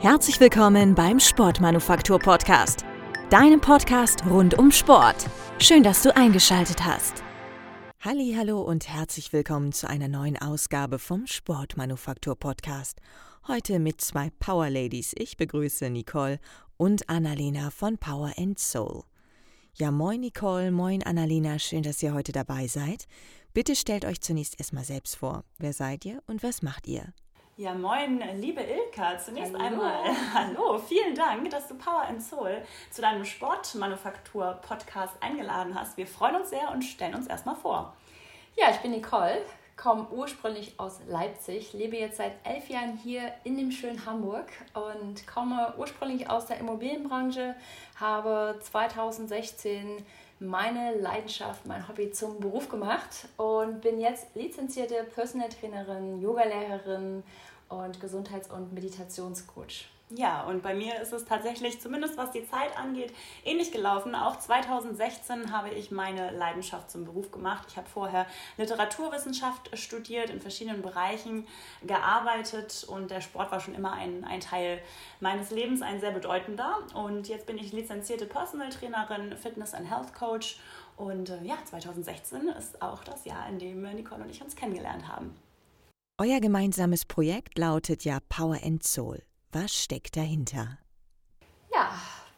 [0.00, 2.86] Herzlich willkommen beim Sportmanufaktur Podcast,
[3.28, 5.28] deinem Podcast rund um Sport.
[5.58, 7.22] Schön, dass du eingeschaltet hast.
[8.02, 12.98] Hallo und herzlich willkommen zu einer neuen Ausgabe vom Sportmanufaktur Podcast.
[13.46, 15.12] Heute mit zwei Power Ladies.
[15.18, 16.40] Ich begrüße Nicole
[16.78, 19.02] und Annalena von Power and Soul.
[19.74, 23.04] Ja, moin Nicole, moin Annalena, schön, dass ihr heute dabei seid.
[23.52, 25.44] Bitte stellt euch zunächst erstmal selbst vor.
[25.58, 27.12] Wer seid ihr und was macht ihr?
[27.60, 29.18] Ja, moin, liebe Ilka.
[29.18, 29.62] Zunächst hallo.
[29.62, 30.02] einmal
[30.32, 35.98] hallo, vielen Dank, dass du Power and Soul zu deinem Sportmanufaktur-Podcast eingeladen hast.
[35.98, 37.94] Wir freuen uns sehr und stellen uns erstmal vor.
[38.56, 39.42] Ja, ich bin Nicole,
[39.76, 45.26] komme ursprünglich aus Leipzig, lebe jetzt seit elf Jahren hier in dem schönen Hamburg und
[45.26, 47.54] komme ursprünglich aus der Immobilienbranche,
[47.96, 50.02] habe 2016
[50.40, 57.22] meine Leidenschaft, mein Hobby zum Beruf gemacht und bin jetzt lizenzierte Personal Trainerin, Yogalehrerin
[57.68, 59.88] und Gesundheits- und Meditationscoach.
[60.12, 63.12] Ja, und bei mir ist es tatsächlich, zumindest was die Zeit angeht,
[63.44, 64.16] ähnlich gelaufen.
[64.16, 67.68] Auch 2016 habe ich meine Leidenschaft zum Beruf gemacht.
[67.70, 71.46] Ich habe vorher Literaturwissenschaft studiert, in verschiedenen Bereichen
[71.86, 74.82] gearbeitet und der Sport war schon immer ein, ein Teil
[75.20, 76.78] meines Lebens, ein sehr bedeutender.
[76.92, 80.58] Und jetzt bin ich lizenzierte Personal Trainerin, Fitness- and Health Coach.
[80.96, 85.06] Und äh, ja, 2016 ist auch das Jahr, in dem Nicole und ich uns kennengelernt
[85.06, 85.36] haben.
[86.18, 89.22] Euer gemeinsames Projekt lautet ja Power and Soul.
[89.52, 90.78] Was steckt dahinter?
[91.74, 91.90] Ja,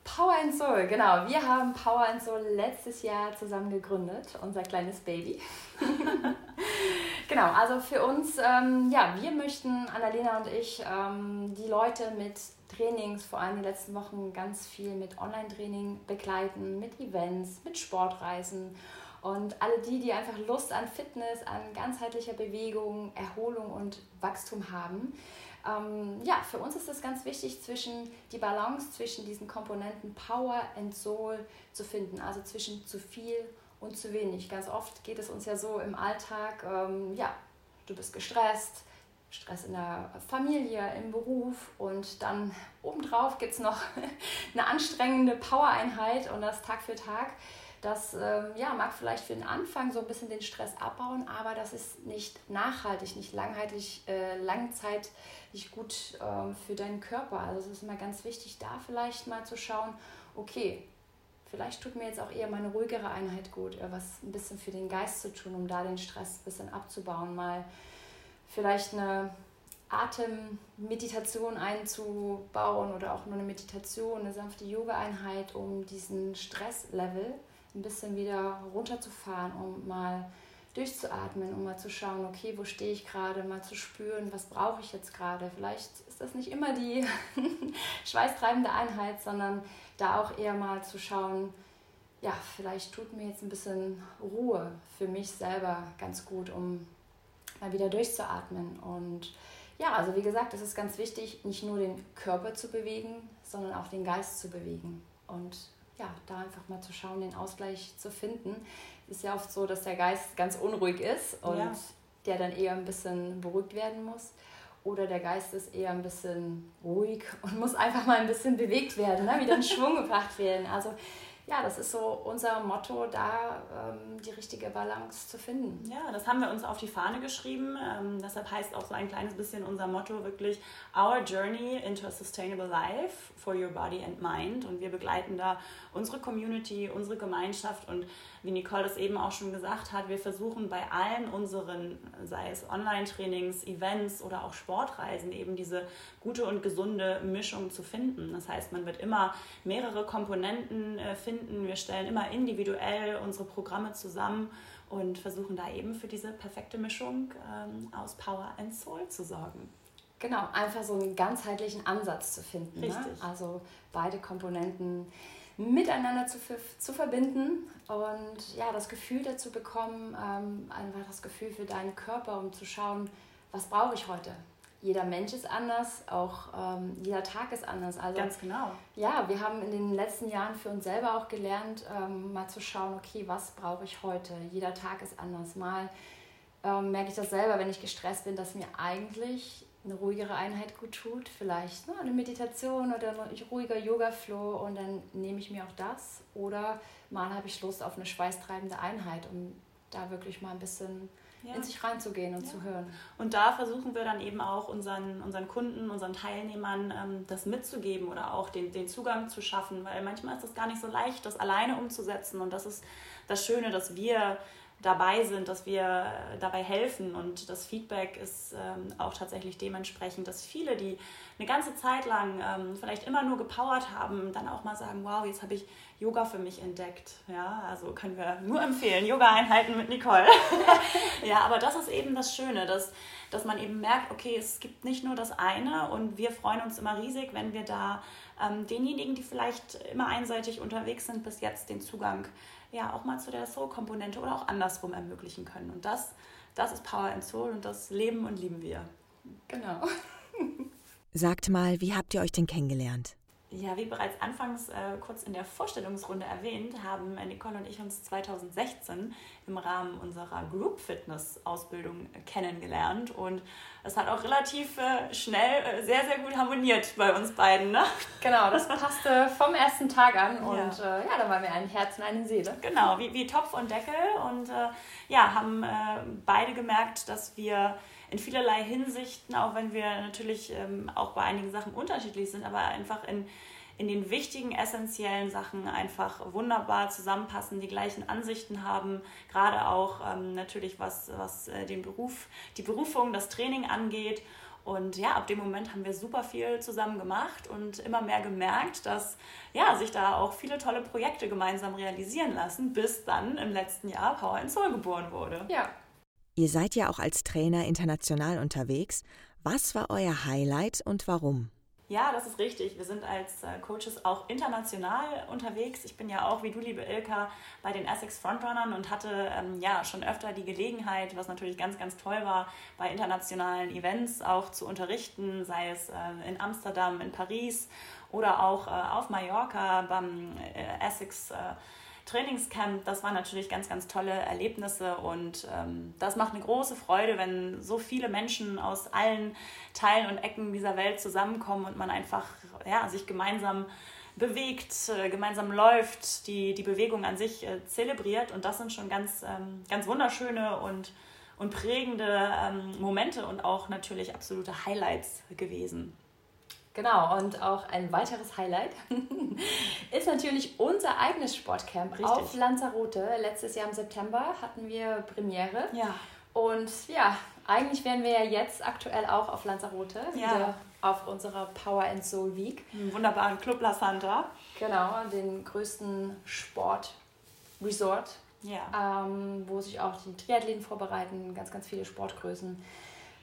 [0.03, 1.29] Power and Soul, genau.
[1.29, 5.39] Wir haben Power and Soul letztes Jahr zusammen gegründet, unser kleines Baby.
[7.29, 12.41] genau, also für uns, ähm, ja, wir möchten, Annalena und ich, ähm, die Leute mit
[12.75, 17.77] Trainings, vor allem in den letzten Wochen ganz viel mit Online-Training begleiten, mit Events, mit
[17.77, 18.75] Sportreisen
[19.21, 25.13] und alle die, die einfach Lust an Fitness, an ganzheitlicher Bewegung, Erholung und Wachstum haben.
[25.67, 30.63] Ähm, ja, für uns ist es ganz wichtig, zwischen die Balance zwischen diesen Komponenten Power
[30.77, 31.39] und Soul
[31.73, 33.37] zu finden, also zwischen zu viel
[33.81, 34.49] und zu wenig.
[34.49, 37.35] Ganz oft geht es uns ja so im Alltag, ähm, ja,
[37.87, 38.85] du bist gestresst,
[39.31, 43.79] Stress in der Familie, im Beruf und dann obendrauf gibt es noch
[44.55, 47.33] eine anstrengende Power-Einheit und das Tag für Tag.
[47.83, 51.57] Das ähm, ja, mag vielleicht für den Anfang so ein bisschen den Stress abbauen, aber
[51.57, 55.11] das ist nicht nachhaltig, nicht langheitlich, äh, langzeitig
[55.73, 57.41] gut ähm, für deinen Körper.
[57.41, 59.95] Also es ist immer ganz wichtig, da vielleicht mal zu schauen,
[60.37, 60.85] okay,
[61.51, 64.89] vielleicht tut mir jetzt auch eher meine ruhigere Einheit gut, was ein bisschen für den
[64.89, 67.65] Geist zu tun, um da den Stress ein bisschen abzubauen, mal
[68.47, 69.31] vielleicht eine
[69.89, 77.35] Atemmeditation einzubauen oder auch nur eine Meditation, eine sanfte Yoga-Einheit, um diesen Stresslevel
[77.75, 80.31] ein bisschen wieder runterzufahren, um mal
[80.75, 84.81] durchzuatmen, um mal zu schauen, okay, wo stehe ich gerade, mal zu spüren, was brauche
[84.81, 85.51] ich jetzt gerade.
[85.55, 87.05] Vielleicht ist das nicht immer die
[88.05, 89.63] schweißtreibende Einheit, sondern
[89.99, 91.53] da auch eher mal zu schauen,
[92.23, 96.87] ja, vielleicht tut mir jetzt ein bisschen Ruhe für mich selber ganz gut, um
[97.61, 98.79] mal wieder durchzuatmen.
[98.79, 99.35] Und
[99.79, 103.75] ja, also wie gesagt, es ist ganz wichtig, nicht nur den Körper zu bewegen, sondern
[103.75, 105.03] auch den Geist zu bewegen.
[105.27, 105.57] Und
[106.03, 108.57] ja, da einfach mal zu schauen, den Ausgleich zu finden.
[109.09, 111.73] Es ist ja oft so, dass der Geist ganz unruhig ist und ja.
[112.27, 114.33] der dann eher ein bisschen beruhigt werden muss.
[114.85, 118.99] Oder der Geist ist eher ein bisschen ruhig und muss einfach mal ein bisschen bewegt
[118.99, 119.41] werden, ne?
[119.41, 120.67] wieder in Schwung gebracht werden.
[120.67, 120.93] Also
[121.47, 125.91] ja, das ist so unser Motto, da ähm, die richtige Balance zu finden.
[125.91, 127.77] Ja, das haben wir uns auf die Fahne geschrieben.
[127.77, 130.61] Ähm, deshalb heißt auch so ein kleines bisschen unser Motto wirklich
[130.97, 134.65] Our Journey into a Sustainable Life for Your Body and Mind.
[134.65, 135.59] Und wir begleiten da
[135.93, 138.07] unsere Community, unsere Gemeinschaft und
[138.45, 142.69] wie Nicole das eben auch schon gesagt hat, wir versuchen bei allen unseren, sei es
[142.69, 145.87] Online-Trainings, Events oder auch Sportreisen, eben diese
[146.21, 148.33] gute und gesunde Mischung zu finden.
[148.33, 151.32] Das heißt, man wird immer mehrere Komponenten äh, finden.
[151.49, 154.51] Wir stellen immer individuell unsere Programme zusammen
[154.91, 159.69] und versuchen da eben für diese perfekte Mischung ähm, aus Power and Soul zu sorgen.
[160.19, 162.81] Genau, einfach so einen ganzheitlichen Ansatz zu finden.
[162.81, 162.87] Ne?
[162.87, 163.07] Richtig.
[163.07, 163.29] Ne?
[163.29, 163.61] Also
[163.93, 165.07] beide Komponenten
[165.57, 166.39] miteinander zu,
[166.79, 172.39] zu verbinden und ja, das Gefühl dazu bekommen, ähm, einfach das Gefühl für deinen Körper,
[172.39, 173.11] um zu schauen,
[173.51, 174.31] was brauche ich heute.
[174.83, 177.97] Jeder Mensch ist anders, auch ähm, jeder Tag ist anders.
[177.99, 178.73] Also, Ganz genau.
[178.97, 182.61] Ja, wir haben in den letzten Jahren für uns selber auch gelernt, ähm, mal zu
[182.61, 184.35] schauen, okay, was brauche ich heute?
[184.51, 185.55] Jeder Tag ist anders.
[185.55, 185.89] Mal
[186.65, 190.79] ähm, merke ich das selber, wenn ich gestresst bin, dass mir eigentlich eine ruhigere Einheit
[190.79, 195.63] gut tut, vielleicht ne, eine Meditation oder ein ruhiger Yoga-Flow und dann nehme ich mir
[195.65, 196.23] auch das.
[196.35, 196.81] Oder
[197.11, 199.53] mal habe ich Lust auf eine schweißtreibende Einheit, um
[199.91, 201.09] da wirklich mal ein bisschen
[201.43, 201.55] ja.
[201.55, 202.51] in sich reinzugehen und ja.
[202.51, 202.87] zu hören.
[203.19, 208.09] Und da versuchen wir dann eben auch unseren, unseren Kunden, unseren Teilnehmern ähm, das mitzugeben
[208.09, 211.25] oder auch den, den Zugang zu schaffen, weil manchmal ist das gar nicht so leicht,
[211.27, 212.41] das alleine umzusetzen.
[212.41, 212.85] Und das ist
[213.29, 214.39] das Schöne, dass wir
[214.83, 217.15] dabei sind, dass wir dabei helfen.
[217.15, 220.99] Und das Feedback ist ähm, auch tatsächlich dementsprechend, dass viele, die
[221.39, 225.25] eine ganze Zeit lang ähm, vielleicht immer nur gepowert haben, dann auch mal sagen, wow,
[225.25, 225.67] jetzt habe ich
[225.99, 227.13] Yoga für mich entdeckt.
[227.29, 230.27] Ja, also können wir nur empfehlen, Yoga-Einheiten mit Nicole.
[231.25, 232.93] ja, aber das ist eben das Schöne, dass,
[233.31, 236.79] dass man eben merkt, okay, es gibt nicht nur das eine und wir freuen uns
[236.79, 238.03] immer riesig, wenn wir da
[238.45, 242.27] ähm, denjenigen, die vielleicht immer einseitig unterwegs sind, bis jetzt den Zugang
[242.73, 245.71] ja auch mal zu der Soul-Komponente oder auch andersrum ermöglichen können.
[245.71, 246.13] Und das,
[246.55, 248.85] das ist Power and Soul und das leben und lieben wir.
[249.49, 249.87] Genau.
[251.13, 253.17] Sagt mal, wie habt ihr euch denn kennengelernt?
[253.55, 258.03] Ja, wie bereits anfangs äh, kurz in der Vorstellungsrunde erwähnt, haben Nicole und ich uns
[258.03, 259.15] 2016
[259.47, 263.43] im Rahmen unserer Group Fitness Ausbildung kennengelernt und
[263.85, 267.73] es hat auch relativ äh, schnell äh, sehr, sehr gut harmoniert bei uns beiden.
[267.73, 267.83] Ne?
[268.23, 271.69] Genau, das passte vom ersten Tag an und ja, äh, ja da waren wir ein
[271.69, 272.57] Herz und eine Seele.
[272.63, 273.95] Genau, wie, wie Topf und Deckel
[274.31, 274.69] und äh,
[275.09, 275.69] ja, haben äh,
[276.25, 277.77] beide gemerkt, dass wir
[278.13, 282.59] in vielerlei Hinsichten, auch wenn wir natürlich ähm, auch bei einigen Sachen unterschiedlich sind, aber
[282.59, 283.27] einfach in,
[283.79, 289.01] in den wichtigen, essentiellen Sachen einfach wunderbar zusammenpassen, die gleichen Ansichten haben,
[289.31, 292.29] gerade auch ähm, natürlich was, was äh, den Beruf,
[292.59, 294.23] die Berufung, das Training angeht.
[294.65, 298.87] Und ja, ab dem Moment haben wir super viel zusammen gemacht und immer mehr gemerkt,
[298.87, 299.17] dass
[299.55, 304.17] ja, sich da auch viele tolle Projekte gemeinsam realisieren lassen, bis dann im letzten Jahr
[304.17, 305.47] Power and Soul geboren wurde.
[305.49, 305.69] Ja,
[306.35, 309.03] Ihr seid ja auch als Trainer international unterwegs.
[309.43, 311.51] Was war euer Highlight und warum?
[311.89, 312.79] Ja, das ist richtig.
[312.79, 315.85] Wir sind als äh, Coaches auch international unterwegs.
[315.85, 317.31] Ich bin ja auch, wie du, liebe Ilka,
[317.63, 321.79] bei den Essex Frontrunnern und hatte ähm, ja schon öfter die Gelegenheit, was natürlich ganz,
[321.79, 322.47] ganz toll war,
[322.79, 327.69] bei internationalen Events auch zu unterrichten, sei es äh, in Amsterdam, in Paris
[328.11, 331.35] oder auch äh, auf Mallorca beim äh, Essex äh,
[332.05, 337.17] Trainingscamp, das waren natürlich ganz, ganz tolle Erlebnisse und ähm, das macht eine große Freude,
[337.17, 339.37] wenn so viele Menschen aus allen
[339.73, 342.27] Teilen und Ecken dieser Welt zusammenkommen und man einfach
[342.67, 343.67] ja, sich gemeinsam
[344.17, 348.89] bewegt, äh, gemeinsam läuft, die, die Bewegung an sich äh, zelebriert und das sind schon
[348.89, 350.93] ganz, ähm, ganz wunderschöne und,
[351.39, 355.97] und prägende ähm, Momente und auch natürlich absolute Highlights gewesen.
[356.75, 358.71] Genau, und auch ein weiteres Highlight
[359.91, 362.07] ist natürlich unser eigenes Sportcamp Richtig.
[362.07, 363.07] auf Lanzarote.
[363.21, 365.69] Letztes Jahr im September hatten wir Premiere.
[365.73, 365.95] Ja.
[366.33, 367.17] Und ja,
[367.47, 370.55] eigentlich wären wir ja jetzt aktuell auch auf Lanzarote, ja.
[370.81, 372.65] auf unserer Power and Soul Week.
[372.73, 374.31] Im wunderbaren Club La Santa.
[374.59, 379.05] Genau, den größten Sportresort, ja.
[379.05, 382.65] ähm, wo sich auch die Triathleten vorbereiten, ganz, ganz viele Sportgrößen.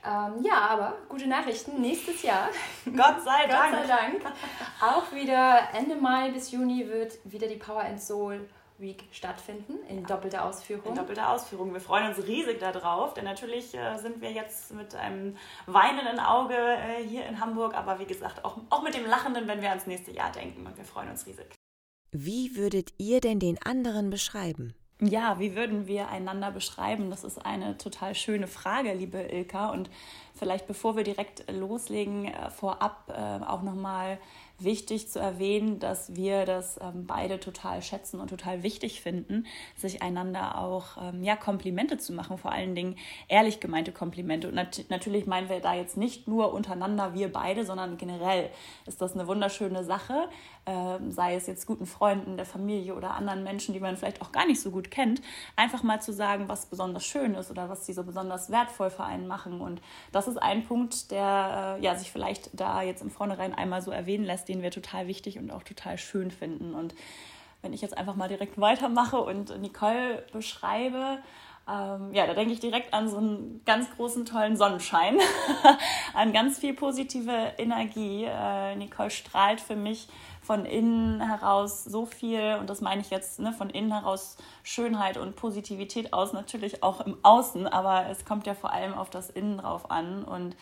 [0.06, 1.82] Ähm, ja, aber gute Nachrichten.
[1.82, 2.50] Nächstes Jahr.
[2.86, 3.74] Gott sei Dank.
[3.74, 4.22] Gott sei Dank.
[4.82, 8.48] Auch wieder Ende Mai bis Juni wird wieder die Power and Soul
[8.80, 10.86] Week stattfinden in doppelter Ausführung.
[10.86, 11.74] In doppelter Ausführung.
[11.74, 15.36] Wir freuen uns riesig darauf, denn natürlich äh, sind wir jetzt mit einem
[15.66, 19.62] weinenden Auge äh, hier in Hamburg, aber wie gesagt, auch, auch mit dem lachenden, wenn
[19.62, 21.54] wir ans nächste Jahr denken und wir freuen uns riesig.
[22.12, 24.74] Wie würdet ihr denn den anderen beschreiben?
[25.02, 27.10] Ja, wie würden wir einander beschreiben?
[27.10, 29.70] Das ist eine total schöne Frage, liebe Ilka.
[29.70, 29.90] Und
[30.36, 34.18] vielleicht bevor wir direkt loslegen, äh, vorab äh, auch nochmal
[34.60, 39.46] wichtig zu erwähnen, dass wir das ähm, beide total schätzen und total wichtig finden,
[39.76, 42.96] sich einander auch ähm, ja, Komplimente zu machen, vor allen Dingen
[43.28, 44.48] ehrlich gemeinte Komplimente.
[44.48, 48.50] Und nat natürlich meinen wir da jetzt nicht nur untereinander wir beide, sondern generell
[48.86, 50.30] ist das eine wunderschöne Sache,
[50.66, 54.32] ähm, sei es jetzt guten Freunden, der Familie oder anderen Menschen, die man vielleicht auch
[54.32, 55.22] gar nicht so gut kennt,
[55.56, 59.04] einfach mal zu sagen, was besonders schön ist oder was sie so besonders wertvoll für
[59.04, 59.62] einen machen.
[59.62, 59.82] Und
[60.12, 63.92] das ist ein Punkt, der äh, ja, sich vielleicht da jetzt im Vornherein einmal so
[63.92, 66.74] erwähnen lässt, den wir total wichtig und auch total schön finden.
[66.74, 66.94] Und
[67.62, 71.20] wenn ich jetzt einfach mal direkt weitermache und Nicole beschreibe,
[71.70, 75.20] ähm, ja, da denke ich direkt an so einen ganz großen, tollen Sonnenschein,
[76.16, 78.26] an ganz viel positive Energie.
[78.26, 80.08] Äh, Nicole strahlt für mich
[80.42, 85.18] von innen heraus so viel, und das meine ich jetzt ne, von innen heraus Schönheit
[85.18, 89.30] und Positivität aus, natürlich auch im Außen, aber es kommt ja vor allem auf das
[89.30, 90.24] Innen drauf an.
[90.24, 90.56] Und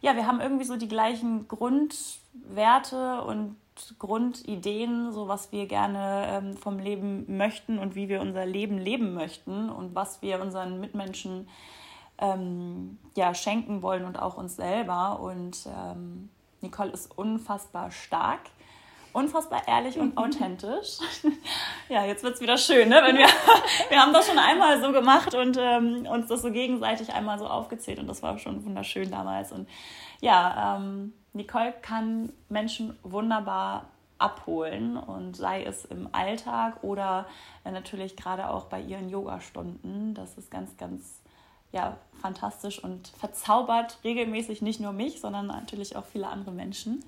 [0.00, 3.56] ja, wir haben irgendwie so die gleichen Grundwerte und
[3.98, 9.14] Grundideen, so was wir gerne ähm, vom Leben möchten und wie wir unser Leben leben
[9.14, 11.48] möchten und was wir unseren Mitmenschen
[12.18, 15.20] ähm, ja, schenken wollen und auch uns selber.
[15.20, 16.28] Und ähm,
[16.60, 18.40] Nicole ist unfassbar stark
[19.12, 20.98] unfassbar ehrlich und authentisch.
[21.88, 23.00] ja, jetzt wird es wieder schön, ne?
[23.04, 23.26] Wenn wir,
[23.88, 27.46] wir haben das schon einmal so gemacht und ähm, uns das so gegenseitig einmal so
[27.46, 29.52] aufgezählt und das war schon wunderschön damals.
[29.52, 29.68] Und
[30.20, 33.86] ja, ähm, Nicole kann Menschen wunderbar
[34.18, 37.26] abholen und sei es im Alltag oder
[37.64, 40.14] äh, natürlich gerade auch bei ihren Yoga-Stunden.
[40.14, 41.20] Das ist ganz, ganz
[41.70, 47.04] ja, fantastisch und verzaubert regelmäßig nicht nur mich, sondern natürlich auch viele andere Menschen.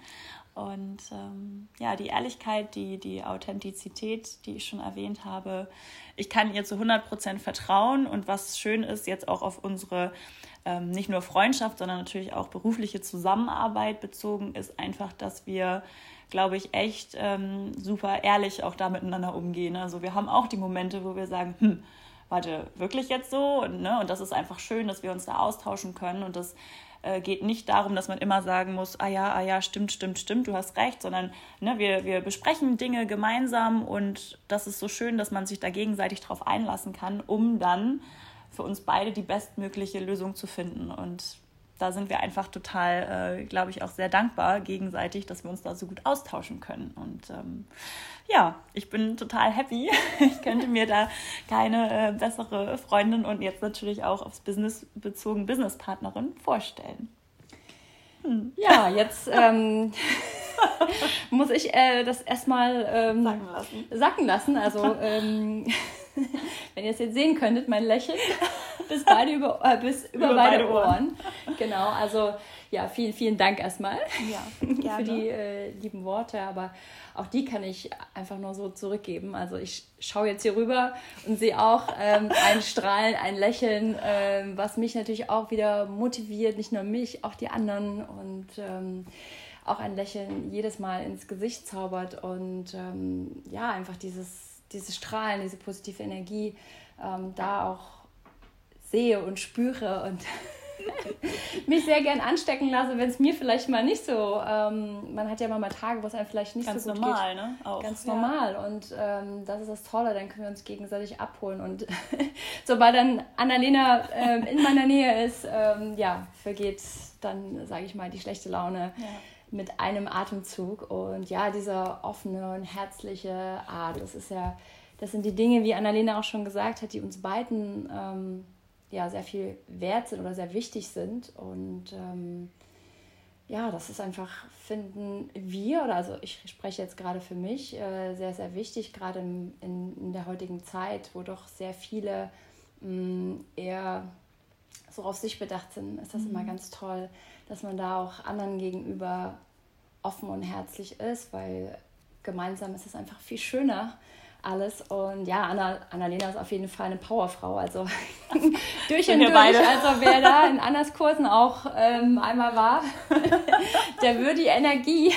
[0.55, 5.69] Und ähm, ja, die Ehrlichkeit, die, die Authentizität, die ich schon erwähnt habe,
[6.17, 8.07] ich kann ihr zu 100 Prozent vertrauen.
[8.07, 10.13] Und was schön ist, jetzt auch auf unsere
[10.65, 15.83] ähm, nicht nur Freundschaft, sondern natürlich auch berufliche Zusammenarbeit bezogen, ist einfach, dass wir,
[16.31, 19.77] glaube ich, echt ähm, super ehrlich auch da miteinander umgehen.
[19.77, 21.83] Also wir haben auch die Momente, wo wir sagen, hm,
[22.29, 23.63] warte, wirklich jetzt so?
[23.63, 24.01] Und, ne?
[24.01, 26.55] und das ist einfach schön, dass wir uns da austauschen können und das
[27.03, 30.19] äh, geht nicht darum, dass man immer sagen muss, ah ja, ah ja, stimmt, stimmt,
[30.19, 34.89] stimmt, du hast recht, sondern ne, wir, wir besprechen Dinge gemeinsam und das ist so
[34.89, 38.01] schön, dass man sich da gegenseitig drauf einlassen kann, um dann
[38.51, 40.91] für uns beide die bestmögliche Lösung zu finden.
[40.91, 41.39] Und
[41.81, 45.63] da sind wir einfach total, äh, glaube ich, auch sehr dankbar gegenseitig, dass wir uns
[45.63, 46.93] da so gut austauschen können.
[46.95, 47.67] Und ähm,
[48.29, 49.91] ja, ich bin total happy.
[50.21, 51.09] Ich könnte mir da
[51.49, 57.09] keine äh, bessere Freundin und jetzt natürlich auch aufs Business bezogen Businesspartnerin vorstellen.
[58.23, 58.53] Hm.
[58.57, 59.93] Ja, jetzt ähm,
[61.31, 63.85] muss ich äh, das erstmal ähm, sacken lassen.
[63.91, 64.57] Sacken lassen.
[64.59, 65.67] Also ähm,
[66.75, 68.19] wenn ihr es jetzt sehen könntet, mein Lächeln
[68.91, 70.87] bis, beide über, äh, bis über, über beide, beide Ohren.
[70.87, 71.57] Ohren.
[71.59, 72.35] Genau, also
[72.71, 73.97] ja, vielen, vielen Dank erstmal
[74.31, 76.75] ja, für die äh, lieben Worte, aber
[77.15, 79.35] auch die kann ich einfach nur so zurückgeben.
[79.35, 80.95] Also ich schaue jetzt hier rüber
[81.27, 86.57] und sehe auch ähm, ein Strahlen, ein Lächeln, ähm, was mich natürlich auch wieder motiviert,
[86.59, 89.07] nicht nur mich, auch die anderen und ähm,
[89.65, 95.43] auch ein Lächeln jedes Mal ins Gesicht zaubert und ähm, ja, einfach dieses diese Strahlen,
[95.43, 96.55] diese positive Energie
[97.03, 98.00] ähm, da auch
[98.91, 100.21] sehe und spüre und
[101.67, 105.41] mich sehr gern anstecken lasse, wenn es mir vielleicht mal nicht so, ähm, man hat
[105.41, 107.43] ja mal Tage, wo es einem vielleicht nicht Ganz so gut normal, geht.
[107.43, 107.55] Ne?
[107.65, 107.83] Auch.
[107.83, 111.87] Ganz normal und ähm, das ist das Tolle, dann können wir uns gegenseitig abholen und
[112.65, 116.83] sobald dann Annalena ähm, in meiner Nähe ist, ähm, ja, vergeht
[117.21, 118.93] dann, sage ich mal, die schlechte Laune.
[118.97, 119.07] Ja
[119.53, 120.91] mit einem Atemzug.
[120.91, 124.57] Und ja, diese offene und herzliche Art, das ist ja,
[124.99, 128.45] das sind die Dinge, wie Annalena auch schon gesagt hat, die uns beiden ähm,
[128.91, 131.33] ja sehr viel wert sind oder sehr wichtig sind.
[131.37, 132.51] Und ähm,
[133.49, 134.31] ja, das ist einfach,
[134.65, 139.21] finden wir, oder also ich spreche jetzt gerade für mich, äh, sehr, sehr wichtig, gerade
[139.21, 142.31] in, in, in, der heutigen Zeit, wo doch sehr viele
[142.81, 144.05] mh, mm, eher
[144.91, 146.31] so auf sich bedacht sind, ist das mhm.
[146.31, 147.09] immer ganz toll,
[147.49, 149.39] dass man da auch anderen gegenüber
[150.03, 151.77] offen und herzlich ist, weil
[152.23, 153.99] gemeinsam ist es einfach viel schöner
[154.43, 154.83] alles.
[154.83, 157.57] Und ja, Anna, Annalena ist auf jeden Fall eine Powerfrau.
[157.57, 157.87] Also
[158.89, 159.33] durch und durch.
[159.33, 159.59] Beide.
[159.59, 162.83] Also wer da in Annas Kursen auch ähm, einmal war,
[164.03, 165.13] der würde die Energie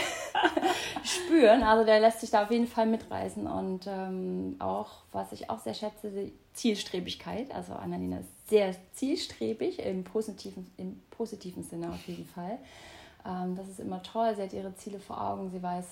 [1.03, 1.63] spüren.
[1.63, 3.47] Also der lässt sich da auf jeden Fall mitreißen.
[3.47, 7.53] Und ähm, auch, was ich auch sehr schätze, die Zielstrebigkeit.
[7.53, 12.59] Also Annalena ist sehr zielstrebig im positiven, im positiven Sinne auf jeden Fall.
[13.25, 14.33] Ähm, das ist immer toll.
[14.35, 15.49] Sie hat ihre Ziele vor Augen.
[15.49, 15.85] Sie weiß,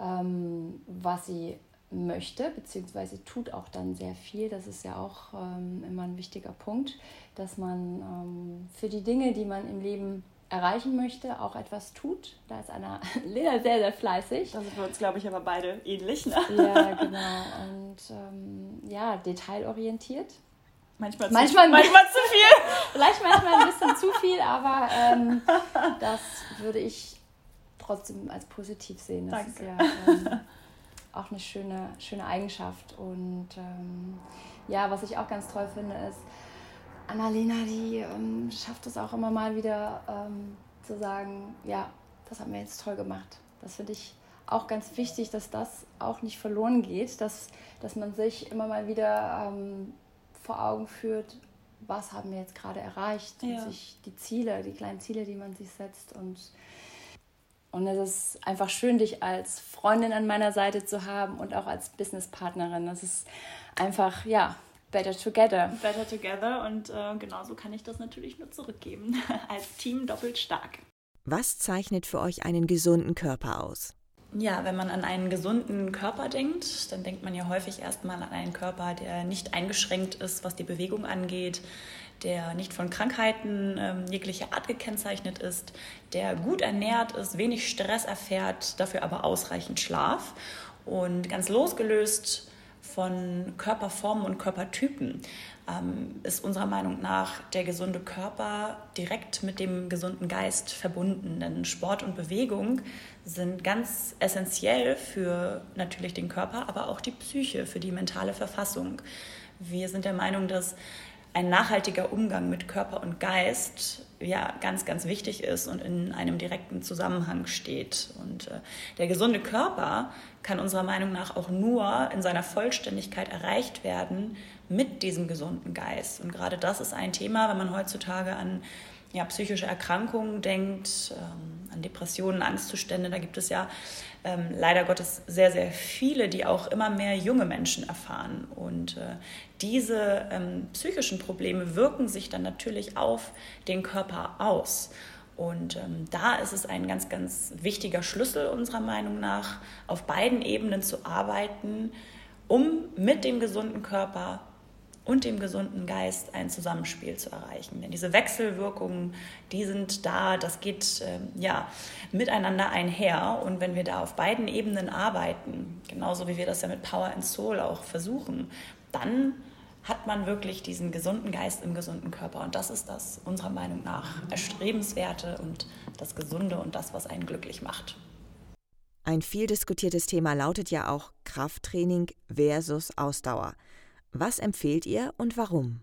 [0.00, 1.58] ähm, was sie
[1.94, 4.48] möchte, beziehungsweise tut auch dann sehr viel.
[4.48, 6.96] Das ist ja auch ähm, immer ein wichtiger Punkt,
[7.34, 12.36] dass man ähm, für die Dinge, die man im Leben erreichen möchte, auch etwas tut.
[12.48, 14.52] Da ist Anna Lena sehr, sehr fleißig.
[14.52, 16.26] Da sind wir uns, glaube ich, aber beide ähnlich.
[16.26, 16.36] Ne?
[16.56, 17.42] Ja, genau.
[17.62, 20.32] Und ähm, ja, detailorientiert.
[20.98, 22.64] Manchmal, manchmal, zu, manchmal zu viel.
[22.92, 25.42] Vielleicht manchmal ein bisschen zu viel, aber ähm,
[25.98, 26.20] das
[26.60, 27.16] würde ich
[27.78, 29.28] trotzdem als positiv sehen.
[29.28, 29.50] Das Danke.
[29.50, 30.40] ist ja ähm,
[31.14, 32.96] auch eine schöne, schöne Eigenschaft.
[32.98, 34.18] Und ähm,
[34.68, 36.18] ja, was ich auch ganz toll finde, ist,
[37.06, 41.90] Annalena, die ähm, schafft es auch immer mal wieder ähm, zu sagen, ja,
[42.28, 43.38] das haben wir jetzt toll gemacht.
[43.60, 44.14] Das finde ich
[44.46, 47.48] auch ganz wichtig, dass das auch nicht verloren geht, dass,
[47.80, 49.94] dass man sich immer mal wieder ähm,
[50.42, 51.36] vor Augen führt,
[51.86, 53.56] was haben wir jetzt gerade erreicht ja.
[53.56, 56.38] und sich die Ziele, die kleinen Ziele, die man sich setzt und
[57.74, 61.66] und es ist einfach schön, dich als Freundin an meiner Seite zu haben und auch
[61.66, 62.86] als Businesspartnerin.
[62.86, 63.26] Das ist
[63.74, 64.54] einfach, ja,
[64.92, 65.72] better together.
[65.82, 69.20] Better together und äh, genauso kann ich das natürlich nur zurückgeben.
[69.48, 70.78] als Team doppelt stark.
[71.24, 73.94] Was zeichnet für euch einen gesunden Körper aus?
[74.36, 78.30] Ja, wenn man an einen gesunden Körper denkt, dann denkt man ja häufig erstmal an
[78.30, 81.60] einen Körper, der nicht eingeschränkt ist, was die Bewegung angeht,
[82.22, 85.72] der nicht von Krankheiten ähm, jeglicher Art gekennzeichnet ist,
[86.12, 90.34] der gut ernährt ist, wenig Stress erfährt, dafür aber ausreichend Schlaf
[90.86, 95.22] und ganz losgelöst von Körperformen und Körpertypen
[95.68, 101.40] ähm, ist unserer Meinung nach der gesunde Körper direkt mit dem gesunden Geist verbunden.
[101.40, 102.82] Denn Sport und Bewegung
[103.24, 109.00] sind ganz essentiell für natürlich den Körper, aber auch die Psyche, für die mentale Verfassung.
[109.58, 110.76] Wir sind der Meinung, dass
[111.34, 116.38] ein nachhaltiger Umgang mit Körper und Geist ja ganz, ganz wichtig ist und in einem
[116.38, 118.10] direkten Zusammenhang steht.
[118.22, 118.60] Und äh,
[118.98, 120.12] der gesunde Körper
[120.42, 124.36] kann unserer Meinung nach auch nur in seiner Vollständigkeit erreicht werden
[124.68, 126.20] mit diesem gesunden Geist.
[126.20, 128.62] Und gerade das ist ein Thema, wenn man heutzutage an
[129.12, 133.10] ja, psychische Erkrankungen denkt, ähm, an Depressionen, Angstzustände.
[133.10, 133.68] Da gibt es ja
[134.24, 138.46] ähm, leider Gottes sehr, sehr viele, die auch immer mehr junge Menschen erfahren.
[138.54, 139.16] Und äh,
[139.60, 143.32] diese ähm, psychischen Probleme wirken sich dann natürlich auf
[143.68, 144.90] den Körper aus.
[145.36, 150.42] Und ähm, da ist es ein ganz, ganz wichtiger Schlüssel unserer Meinung nach, auf beiden
[150.42, 151.92] Ebenen zu arbeiten,
[152.46, 154.40] um mit dem gesunden Körper
[155.04, 157.82] und dem gesunden Geist ein Zusammenspiel zu erreichen.
[157.82, 159.14] Denn diese Wechselwirkungen,
[159.52, 161.68] die sind da, das geht äh, ja
[162.10, 163.42] miteinander einher.
[163.44, 167.12] Und wenn wir da auf beiden Ebenen arbeiten, genauso wie wir das ja mit Power
[167.12, 168.50] and Soul auch versuchen,
[168.92, 169.34] dann
[169.82, 172.40] hat man wirklich diesen gesunden Geist im gesunden Körper.
[172.42, 175.66] Und das ist das unserer Meinung nach Erstrebenswerte und
[175.98, 177.96] das Gesunde und das, was einen glücklich macht.
[179.06, 183.54] Ein viel diskutiertes Thema lautet ja auch Krafttraining versus Ausdauer.
[184.16, 185.80] Was empfehlt ihr und warum?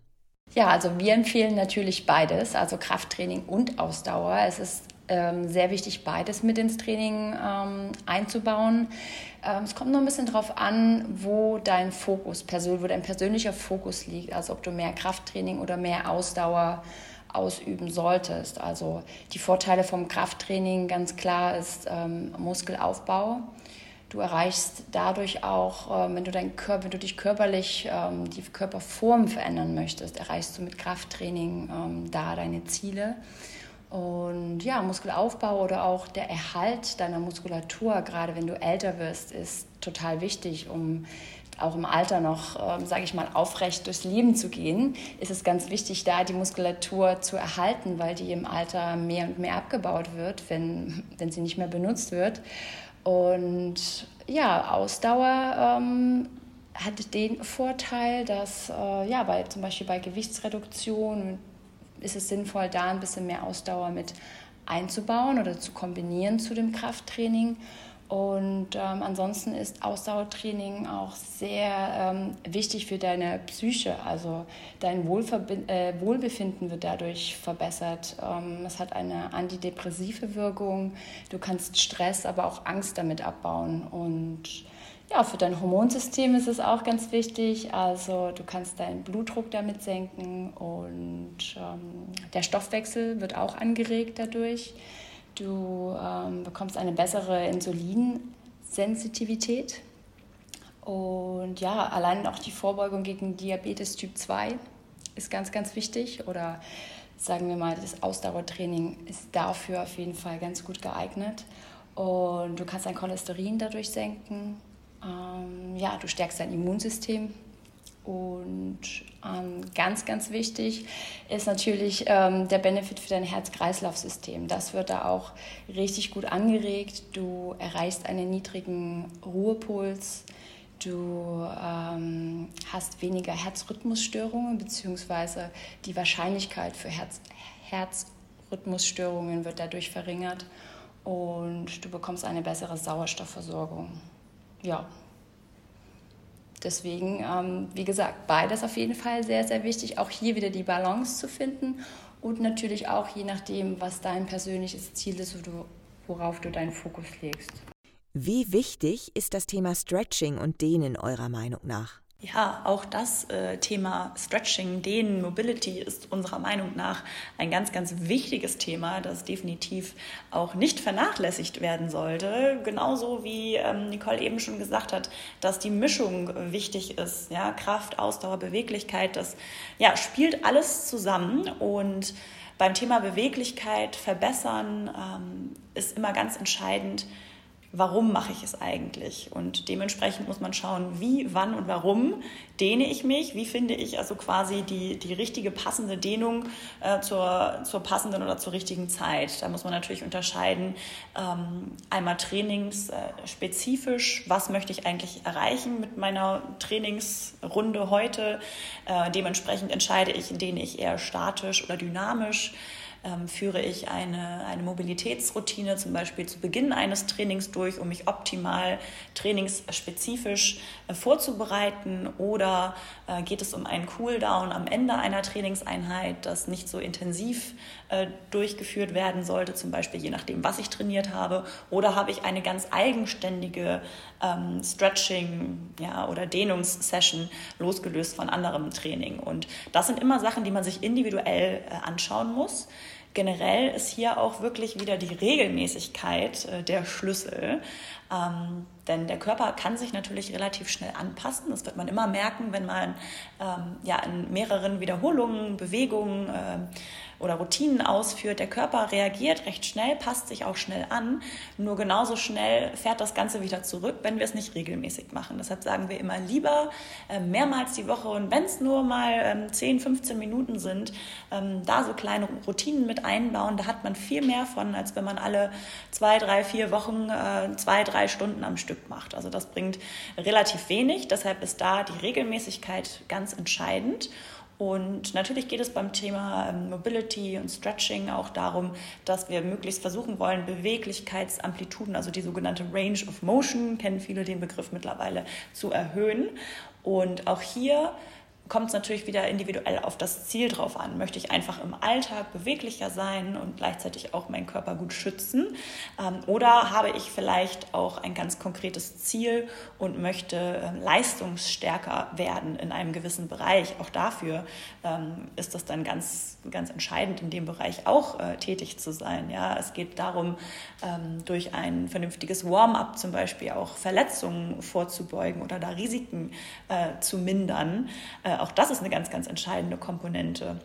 [0.55, 4.39] Ja, also wir empfehlen natürlich beides, also Krafttraining und Ausdauer.
[4.47, 8.87] Es ist ähm, sehr wichtig, beides mit ins Training ähm, einzubauen.
[9.43, 14.07] Ähm, es kommt nur ein bisschen darauf an, wo dein Fokus, wo dein persönlicher Fokus
[14.07, 16.83] liegt, also ob du mehr Krafttraining oder mehr Ausdauer
[17.33, 18.61] ausüben solltest.
[18.61, 23.41] Also die Vorteile vom Krafttraining ganz klar ist ähm, Muskelaufbau.
[24.11, 28.41] Du erreichst dadurch auch, ähm, wenn du, dein Körper, wenn du dich körperlich, ähm, die
[28.41, 33.15] Körperform verändern möchtest, erreichst du mit Krafttraining ähm, da deine Ziele.
[33.89, 39.67] Und ja, Muskelaufbau oder auch der Erhalt deiner Muskulatur, gerade wenn du älter wirst, ist
[39.79, 41.05] total wichtig, um
[41.57, 45.69] auch im Alter noch, sage ich mal, aufrecht durchs Leben zu gehen, ist es ganz
[45.69, 50.49] wichtig, da die Muskulatur zu erhalten, weil die im Alter mehr und mehr abgebaut wird,
[50.49, 52.41] wenn, wenn sie nicht mehr benutzt wird.
[53.03, 56.29] Und ja, Ausdauer ähm,
[56.73, 61.39] hat den Vorteil, dass äh, ja, bei, zum Beispiel bei Gewichtsreduktion
[61.99, 64.13] ist es sinnvoll, da ein bisschen mehr Ausdauer mit
[64.65, 67.57] einzubauen oder zu kombinieren zu dem Krafttraining.
[68.11, 73.95] Und ähm, ansonsten ist Ausdauertraining auch sehr ähm, wichtig für deine Psyche.
[74.03, 74.45] Also
[74.81, 78.17] dein äh, Wohlbefinden wird dadurch verbessert.
[78.21, 80.91] Ähm, es hat eine antidepressive Wirkung.
[81.29, 83.87] Du kannst Stress, aber auch Angst damit abbauen.
[83.89, 84.65] Und
[85.09, 87.73] ja, für dein Hormonsystem ist es auch ganz wichtig.
[87.73, 94.73] Also du kannst deinen Blutdruck damit senken und ähm, der Stoffwechsel wird auch angeregt dadurch.
[95.35, 99.81] Du ähm, bekommst eine bessere Insulinsensitivität.
[100.81, 104.57] Und ja, allein auch die Vorbeugung gegen Diabetes Typ 2
[105.15, 106.27] ist ganz, ganz wichtig.
[106.27, 106.59] Oder
[107.17, 111.45] sagen wir mal, das Ausdauertraining ist dafür auf jeden Fall ganz gut geeignet.
[111.95, 114.57] Und du kannst dein Cholesterin dadurch senken.
[115.03, 117.33] Ähm, ja, du stärkst dein Immunsystem
[118.03, 118.79] und
[119.23, 120.85] ähm, ganz, ganz wichtig
[121.29, 124.47] ist natürlich ähm, der Benefit für dein Herz-Kreislauf-System.
[124.47, 125.33] Das wird da auch
[125.67, 127.03] richtig gut angeregt.
[127.13, 130.23] Du erreichst einen niedrigen Ruhepuls.
[130.83, 135.51] Du ähm, hast weniger Herzrhythmusstörungen, beziehungsweise
[135.85, 137.21] die Wahrscheinlichkeit für Herz
[137.69, 140.45] Herzrhythmusstörungen wird dadurch verringert
[141.03, 143.89] und du bekommst eine bessere Sauerstoffversorgung.
[144.61, 144.89] Ja,
[146.63, 149.97] Deswegen, ähm, wie gesagt, beides auf jeden Fall sehr, sehr wichtig.
[149.97, 151.83] Auch hier wieder die Balance zu finden
[152.21, 155.37] und natürlich auch je nachdem, was dein persönliches Ziel ist,
[156.07, 157.51] worauf du deinen Fokus legst.
[158.13, 162.00] Wie wichtig ist das Thema Stretching und Dehnen eurer Meinung nach?
[162.23, 167.03] Ja, auch das äh, Thema Stretching, Dehnen, Mobility ist unserer Meinung nach
[167.39, 169.95] ein ganz, ganz wichtiges Thema, das definitiv
[170.29, 172.59] auch nicht vernachlässigt werden sollte.
[172.63, 177.31] Genauso wie ähm, Nicole eben schon gesagt hat, dass die Mischung wichtig ist.
[177.31, 179.35] Ja, Kraft, Ausdauer, Beweglichkeit, das
[179.79, 182.13] ja, spielt alles zusammen und
[182.59, 187.07] beim Thema Beweglichkeit verbessern ähm, ist immer ganz entscheidend,
[187.73, 189.29] warum mache ich es eigentlich?
[189.31, 192.15] Und dementsprechend muss man schauen, wie, wann und warum
[192.59, 196.47] dehne ich mich, wie finde ich also quasi die, die richtige passende Dehnung
[196.81, 199.41] äh, zur, zur passenden oder zur richtigen Zeit.
[199.41, 200.75] Da muss man natürlich unterscheiden,
[201.17, 208.41] ähm, einmal trainingsspezifisch, was möchte ich eigentlich erreichen mit meiner Trainingsrunde heute.
[208.85, 212.53] Äh, dementsprechend entscheide ich, dehne ich eher statisch oder dynamisch
[213.03, 218.07] ähm, führe ich eine, eine Mobilitätsroutine zum Beispiel zu Beginn eines Trainings durch, um mich
[218.07, 218.77] optimal
[219.15, 222.75] trainingsspezifisch äh, vorzubereiten oder
[223.07, 227.53] äh, geht es um einen Cooldown am Ende einer Trainingseinheit, das nicht so intensiv
[227.89, 232.23] äh, durchgeführt werden sollte, zum Beispiel je nachdem, was ich trainiert habe oder habe ich
[232.23, 233.81] eine ganz eigenständige
[234.21, 239.19] ähm, Stretching ja, oder Dehnungssession losgelöst von anderem Training.
[239.19, 242.67] Und das sind immer Sachen, die man sich individuell äh, anschauen muss.
[243.13, 247.61] Generell ist hier auch wirklich wieder die Regelmäßigkeit äh, der Schlüssel.
[248.11, 251.49] Ähm, denn der Körper kann sich natürlich relativ schnell anpassen.
[251.49, 252.95] Das wird man immer merken, wenn man
[253.39, 256.57] ähm, ja, in mehreren Wiederholungen, Bewegungen, äh,
[257.21, 258.39] oder Routinen ausführt.
[258.39, 261.21] Der Körper reagiert recht schnell, passt sich auch schnell an.
[261.57, 265.37] Nur genauso schnell fährt das Ganze wieder zurück, wenn wir es nicht regelmäßig machen.
[265.37, 266.69] Deshalb sagen wir immer lieber
[267.09, 270.93] äh, mehrmals die Woche und wenn es nur mal 10, ähm, 15 Minuten sind,
[271.31, 273.57] ähm, da so kleine Routinen mit einbauen.
[273.57, 275.51] Da hat man viel mehr von, als wenn man alle
[275.91, 279.15] zwei, drei, vier Wochen äh, zwei, drei Stunden am Stück macht.
[279.15, 279.79] Also das bringt
[280.17, 281.07] relativ wenig.
[281.07, 284.09] Deshalb ist da die Regelmäßigkeit ganz entscheidend.
[284.61, 289.81] Und natürlich geht es beim Thema ähm, Mobility und Stretching auch darum, dass wir möglichst
[289.81, 295.71] versuchen wollen, Beweglichkeitsamplituden, also die sogenannte Range of Motion, kennen viele den Begriff mittlerweile, zu
[295.71, 296.29] erhöhen.
[296.83, 297.91] Und auch hier
[298.51, 300.97] kommt es natürlich wieder individuell auf das Ziel drauf an.
[300.97, 305.55] Möchte ich einfach im Alltag beweglicher sein und gleichzeitig auch meinen Körper gut schützen?
[305.97, 309.47] Ähm, oder habe ich vielleicht auch ein ganz konkretes Ziel
[309.79, 313.73] und möchte ähm, leistungsstärker werden in einem gewissen Bereich?
[313.79, 314.45] Auch dafür
[314.83, 319.29] ähm, ist das dann ganz, ganz entscheidend, in dem Bereich auch äh, tätig zu sein.
[319.29, 320.35] Ja, es geht darum,
[321.25, 326.31] durch ein vernünftiges Warm-up zum Beispiel auch Verletzungen vorzubeugen oder da Risiken
[326.69, 327.87] äh, zu mindern
[328.23, 330.59] äh, auch das ist eine ganz, ganz entscheidende Komponente.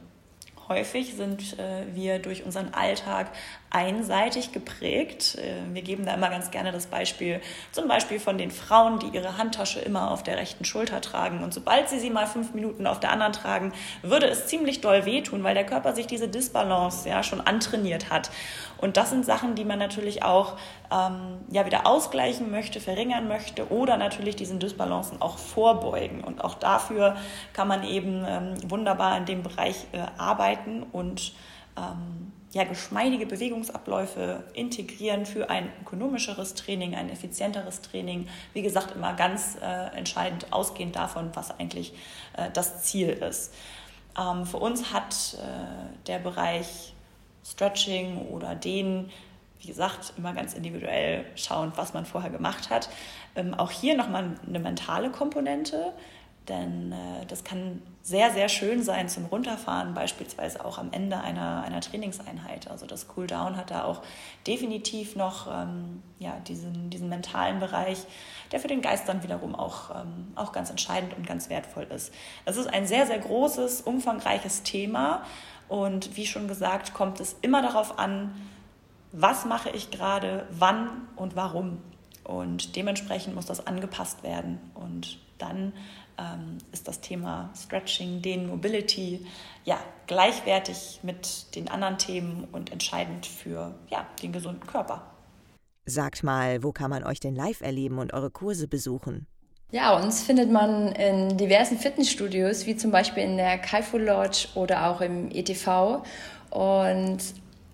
[0.69, 3.31] Häufig sind äh, wir durch unseren Alltag
[3.77, 5.37] einseitig geprägt.
[5.37, 9.09] Äh, wir geben da immer ganz gerne das Beispiel, zum Beispiel von den Frauen, die
[9.09, 11.45] ihre Handtasche immer auf der rechten Schulter tragen.
[11.45, 15.05] Und sobald sie sie mal fünf Minuten auf der anderen tragen, würde es ziemlich doll
[15.05, 18.31] wehtun, weil der Körper sich diese Disbalance ja schon antrainiert hat.
[18.79, 20.57] Und das sind Sachen, die man natürlich auch
[20.91, 26.25] ähm, ja, wieder ausgleichen möchte, verringern möchte oder natürlich diesen Disbalancen auch vorbeugen.
[26.25, 27.17] Und auch dafür
[27.53, 31.33] kann man eben ähm, wunderbar in dem Bereich äh, arbeiten und
[31.77, 38.29] ähm, ja, geschmeidige Bewegungsabläufe integrieren für ein ökonomischeres Training, ein effizienteres Training.
[38.55, 41.93] Wie gesagt, immer ganz äh, entscheidend ausgehend davon, was eigentlich
[42.37, 43.53] äh, das Ziel ist.
[44.19, 46.95] Ähm, für uns hat äh, der Bereich
[47.45, 49.11] Stretching oder Dehnen,
[49.61, 52.89] wie gesagt, immer ganz individuell schauend, was man vorher gemacht hat.
[53.35, 55.93] Ähm, auch hier nochmal eine mentale Komponente,
[56.49, 61.63] denn äh, das kann sehr, sehr schön sein zum Runterfahren, beispielsweise auch am Ende einer,
[61.63, 62.71] einer Trainingseinheit.
[62.71, 64.03] Also das Cooldown hat da auch
[64.47, 67.99] definitiv noch ähm, ja, diesen, diesen mentalen Bereich,
[68.53, 72.15] der für den Geist dann wiederum auch, ähm, auch ganz entscheidend und ganz wertvoll ist.
[72.45, 75.23] Es ist ein sehr, sehr großes, umfangreiches Thema
[75.69, 78.35] und wie schon gesagt, kommt es immer darauf an,
[79.13, 81.79] was mache ich gerade, wann und warum.
[82.23, 84.61] Und dementsprechend muss das angepasst werden.
[84.75, 85.73] Und dann
[86.19, 89.27] ähm, ist das Thema Stretching, den Mobility
[89.65, 95.03] ja gleichwertig mit den anderen Themen und entscheidend für ja, den gesunden Körper.
[95.85, 99.27] Sagt mal, wo kann man euch denn live erleben und eure Kurse besuchen?
[99.73, 104.89] Ja, uns findet man in diversen Fitnessstudios, wie zum Beispiel in der Kaifu Lodge oder
[104.89, 106.03] auch im ETV.
[106.51, 107.19] Und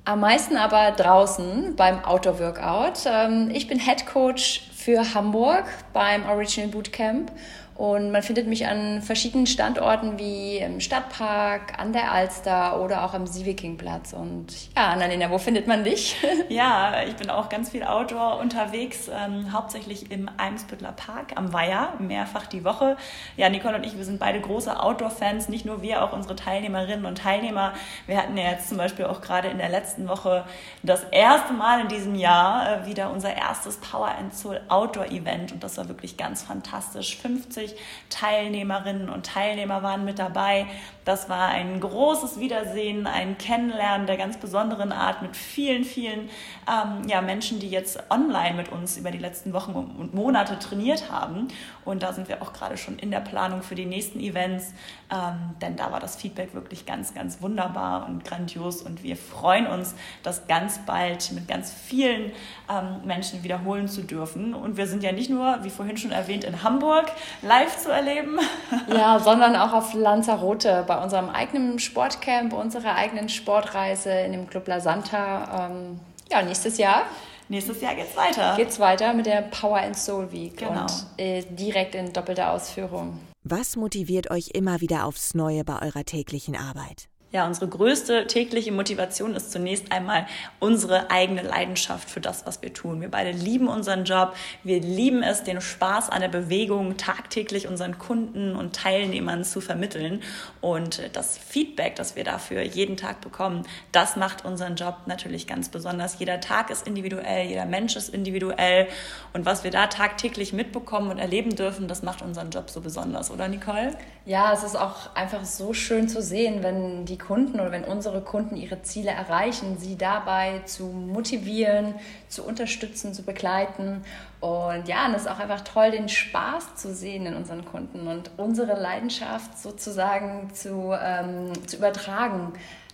[0.05, 3.05] am meisten aber draußen beim Outdoor Workout.
[3.07, 7.31] Ähm, ich bin Head Coach für Hamburg beim Original Bootcamp
[7.75, 13.15] und man findet mich an verschiedenen Standorten wie im Stadtpark, an der Alster oder auch
[13.15, 14.13] am Sievekingplatz.
[14.13, 16.17] Und ja, Annalena, wo findet man dich?
[16.49, 21.95] Ja, ich bin auch ganz viel Outdoor unterwegs, ähm, hauptsächlich im Eimsbüttler Park am Weiher,
[21.99, 22.97] mehrfach die Woche.
[23.37, 27.07] Ja, Nicole und ich, wir sind beide große Outdoor-Fans, nicht nur wir, auch unsere Teilnehmerinnen
[27.07, 27.73] und Teilnehmer.
[28.07, 30.45] Wir hatten ja jetzt zum Beispiel auch gerade in der letzten Woche
[30.83, 35.63] das erste Mal in diesem Jahr äh, wieder unser erstes Power and Soul Outdoor-Event und
[35.63, 37.17] das war wirklich ganz fantastisch.
[37.17, 37.77] 50 150
[38.09, 40.67] Teilnehmerinnen und Teilnehmer waren mit dabei.
[41.05, 46.31] Das war ein großes Wiedersehen, ein Kennenlernen der ganz besonderen Art mit vielen, vielen
[46.69, 51.11] ähm, ja, Menschen, die jetzt online mit uns über die letzten Wochen und Monate trainiert
[51.11, 51.49] haben.
[51.85, 54.73] Und da sind wir auch gerade schon in der Planung für die nächsten Events,
[55.11, 58.83] ähm, denn da war das Feedback wirklich ganz, ganz wunderbar und grandios.
[58.83, 62.31] Und wir freuen uns, das ganz bald mit ganz vielen
[62.71, 64.55] ähm, Menschen wiederholen zu dürfen.
[64.55, 67.11] Und wir sind ja nicht nur, wie vorhin schon erwähnt, in Hamburg
[67.53, 68.39] live zu erleben.
[68.89, 74.67] Ja, sondern auch auf Lanzarote bei unserem eigenen Sportcamp, unserer eigenen Sportreise in dem Club
[74.67, 75.69] La Santa.
[75.71, 77.03] Ähm, ja, nächstes Jahr.
[77.49, 78.55] Nächstes Jahr geht's weiter.
[78.57, 80.83] Geht's weiter mit der Power and Soul Week genau.
[80.83, 83.19] und äh, direkt in doppelter Ausführung.
[83.45, 87.09] Was motiviert euch immer wieder aufs Neue bei eurer täglichen Arbeit?
[87.33, 90.27] Ja, unsere größte tägliche Motivation ist zunächst einmal
[90.61, 93.01] unsere eigene Leidenschaft für das, was wir tun.
[93.01, 94.35] Wir beide lieben unseren Job.
[94.65, 100.23] Wir lieben es, den Spaß an der Bewegung tagtäglich unseren Kunden und Teilnehmern zu vermitteln.
[100.61, 105.71] Und das Feedback, das wir dafür jeden Tag bekommen, das macht unseren Job natürlich ganz
[105.71, 106.19] besonders.
[106.19, 108.89] Jeder Tag ist individuell, jeder Mensch ist individuell.
[109.33, 113.31] Und was wir da tagtäglich mitbekommen und erleben dürfen, das macht unseren Job so besonders,
[113.31, 113.97] oder Nicole?
[114.27, 118.21] Ja, es ist auch einfach so schön zu sehen, wenn die Kunden oder wenn unsere
[118.21, 121.95] Kunden ihre Ziele erreichen, sie dabei zu motivieren,
[122.29, 124.05] zu unterstützen, zu begleiten.
[124.41, 128.07] Und ja, und es ist auch einfach toll, den Spaß zu sehen in unseren Kunden
[128.09, 132.53] und unsere Leidenschaft sozusagen zu, ähm, zu übertragen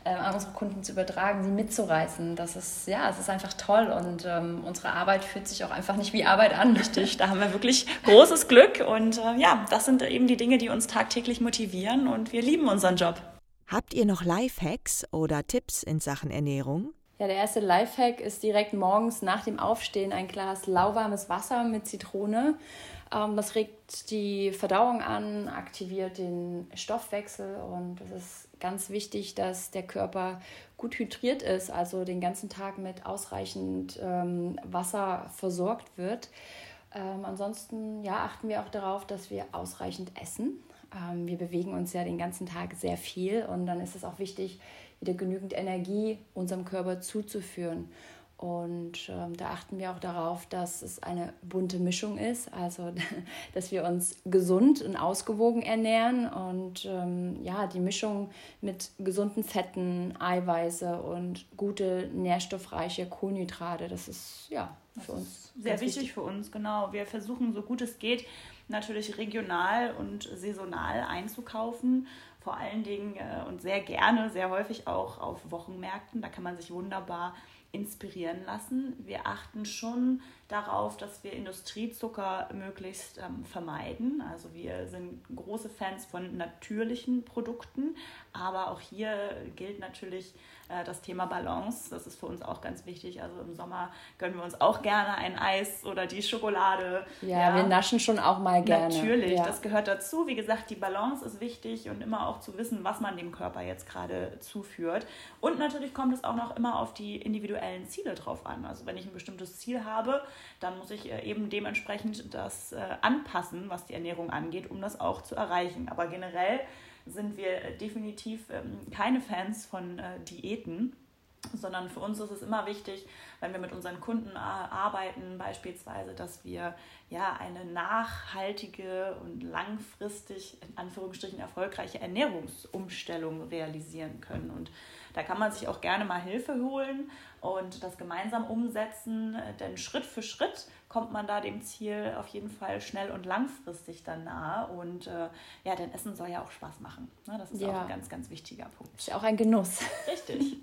[0.08, 2.36] äh, an unsere Kunden zu übertragen, sie mitzureißen.
[2.36, 5.96] Das ist, ja, es ist einfach toll und ähm, unsere Arbeit fühlt sich auch einfach
[5.96, 6.76] nicht wie Arbeit an.
[6.76, 10.58] Richtig, da haben wir wirklich großes Glück und äh, ja, das sind eben die Dinge,
[10.58, 13.16] die uns tagtäglich motivieren und wir lieben unseren Job.
[13.68, 16.94] Habt ihr noch Lifehacks oder Tipps in Sachen Ernährung?
[17.18, 21.86] Ja, der erste Lifehack ist direkt morgens nach dem Aufstehen ein Glas lauwarmes Wasser mit
[21.86, 22.56] Zitrone.
[23.12, 29.70] Ähm, das regt die Verdauung an, aktiviert den Stoffwechsel und es ist ganz wichtig, dass
[29.70, 30.40] der Körper
[30.78, 36.30] gut hydriert ist, also den ganzen Tag mit ausreichend ähm, Wasser versorgt wird.
[36.94, 40.62] Ähm, ansonsten ja, achten wir auch darauf, dass wir ausreichend essen.
[40.94, 44.18] Ähm, wir bewegen uns ja den ganzen Tag sehr viel und dann ist es auch
[44.18, 44.60] wichtig,
[45.00, 47.88] wieder genügend Energie unserem Körper zuzuführen.
[48.38, 52.92] Und ähm, da achten wir auch darauf, dass es eine bunte Mischung ist, also
[53.54, 60.14] dass wir uns gesund und ausgewogen ernähren und ähm, ja, die Mischung mit gesunden Fetten,
[60.20, 66.52] Eiweiße und gute nährstoffreiche Kohlenhydrate, das ist ja für uns sehr wichtig, wichtig für uns,
[66.52, 66.92] genau.
[66.92, 68.24] Wir versuchen so gut es geht,
[68.68, 72.06] natürlich regional und saisonal einzukaufen.
[72.40, 76.22] Vor allen Dingen äh, und sehr gerne, sehr häufig auch auf Wochenmärkten.
[76.22, 77.34] Da kann man sich wunderbar
[77.72, 78.94] inspirieren lassen.
[79.04, 84.22] Wir achten schon darauf, dass wir Industriezucker möglichst ähm, vermeiden.
[84.22, 87.94] Also wir sind große Fans von natürlichen Produkten,
[88.32, 90.32] aber auch hier gilt natürlich
[90.84, 91.90] das Thema Balance.
[91.90, 93.22] Das ist für uns auch ganz wichtig.
[93.22, 97.06] Also im Sommer gönnen wir uns auch gerne ein Eis oder die Schokolade.
[97.22, 97.56] Ja, ja.
[97.56, 98.94] wir naschen schon auch mal gerne.
[98.94, 99.44] Natürlich, ja.
[99.44, 100.26] das gehört dazu.
[100.26, 103.62] Wie gesagt, die Balance ist wichtig und immer auch zu wissen, was man dem Körper
[103.62, 105.06] jetzt gerade zuführt.
[105.40, 108.64] Und natürlich kommt es auch noch immer auf die individuellen Ziele drauf an.
[108.64, 110.22] Also wenn ich ein bestimmtes Ziel habe,
[110.60, 115.00] dann muss ich äh, eben dementsprechend das äh, anpassen, was die Ernährung angeht, um das
[115.00, 115.88] auch zu erreichen.
[115.88, 116.60] Aber generell
[117.08, 120.94] sind wir definitiv ähm, keine Fans von äh, Diäten
[121.54, 123.06] sondern für uns ist es immer wichtig,
[123.40, 126.74] wenn wir mit unseren Kunden arbeiten, beispielsweise, dass wir
[127.10, 134.50] ja eine nachhaltige und langfristig in Anführungsstrichen erfolgreiche Ernährungsumstellung realisieren können.
[134.50, 134.70] Und
[135.18, 140.06] da kann man sich auch gerne mal Hilfe holen und das gemeinsam umsetzen, denn Schritt
[140.06, 144.68] für Schritt kommt man da dem Ziel auf jeden Fall schnell und langfristig dann nahe.
[144.68, 145.28] Und äh,
[145.64, 147.10] ja, denn Essen soll ja auch Spaß machen.
[147.26, 147.36] Ne?
[147.36, 147.70] Das ist ja.
[147.70, 148.96] auch ein ganz, ganz wichtiger Punkt.
[148.96, 149.80] Ist ja auch ein Genuss.
[150.06, 150.58] Richtig.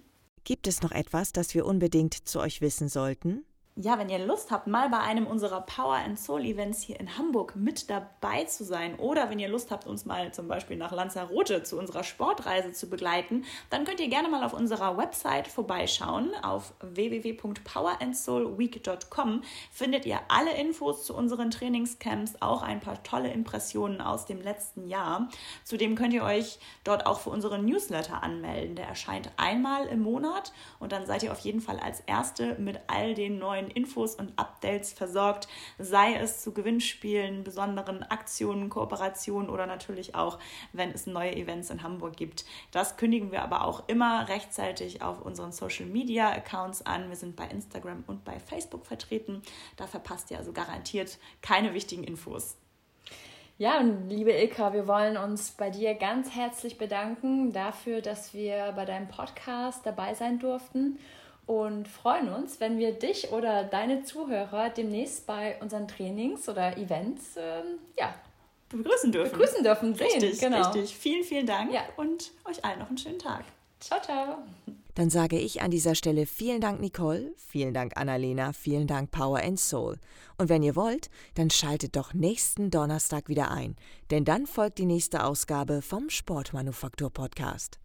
[0.46, 3.44] Gibt es noch etwas, das wir unbedingt zu euch wissen sollten?
[3.78, 7.18] Ja, wenn ihr Lust habt, mal bei einem unserer Power and Soul Events hier in
[7.18, 10.94] Hamburg mit dabei zu sein oder wenn ihr Lust habt, uns mal zum Beispiel nach
[10.94, 16.32] Lanzarote zu unserer Sportreise zu begleiten, dann könnt ihr gerne mal auf unserer Website vorbeischauen.
[16.42, 19.42] Auf www.powerandsoulweek.com
[19.74, 24.88] findet ihr alle Infos zu unseren Trainingscamps, auch ein paar tolle Impressionen aus dem letzten
[24.88, 25.28] Jahr.
[25.66, 28.78] Zudem könnt ihr euch dort auch für unseren Newsletter anmelden.
[28.78, 32.80] Der erscheint einmal im Monat und dann seid ihr auf jeden Fall als Erste mit
[32.88, 35.48] all den neuen neuen Infos und Updates versorgt,
[35.78, 40.40] sei es zu Gewinnspielen, besonderen Aktionen, Kooperationen oder natürlich auch,
[40.74, 42.46] wenn es neue Events in Hamburg gibt.
[42.72, 47.10] Das kündigen wir aber auch immer rechtzeitig auf unseren Social Media Accounts an.
[47.10, 49.42] Wir sind bei Instagram und bei Facebook vertreten.
[49.78, 52.58] Da verpasst ihr also garantiert keine wichtigen Infos.
[53.58, 58.74] Ja, und liebe Ilka, wir wollen uns bei dir ganz herzlich bedanken dafür, dass wir
[58.76, 61.00] bei deinem Podcast dabei sein durften
[61.48, 67.36] und freuen uns, wenn wir dich oder deine Zuhörer demnächst bei unseren Trainings oder Events
[67.38, 68.16] ähm, ja,
[68.70, 69.32] begrüßen dürfen.
[69.32, 70.08] Begrüßen dürfen, sehen.
[70.08, 70.72] Richtig, genau.
[70.72, 70.98] richtig.
[70.98, 71.82] Vielen, vielen Dank ja.
[71.98, 73.44] und euch allen noch einen schönen Tag.
[73.80, 74.38] Ciao, ciao.
[74.96, 79.44] Dann sage ich an dieser Stelle vielen Dank, Nicole, vielen Dank, Annalena, vielen Dank, Power
[79.44, 80.00] and Soul.
[80.38, 83.76] Und wenn ihr wollt, dann schaltet doch nächsten Donnerstag wieder ein,
[84.10, 87.85] denn dann folgt die nächste Ausgabe vom Sportmanufaktur Podcast.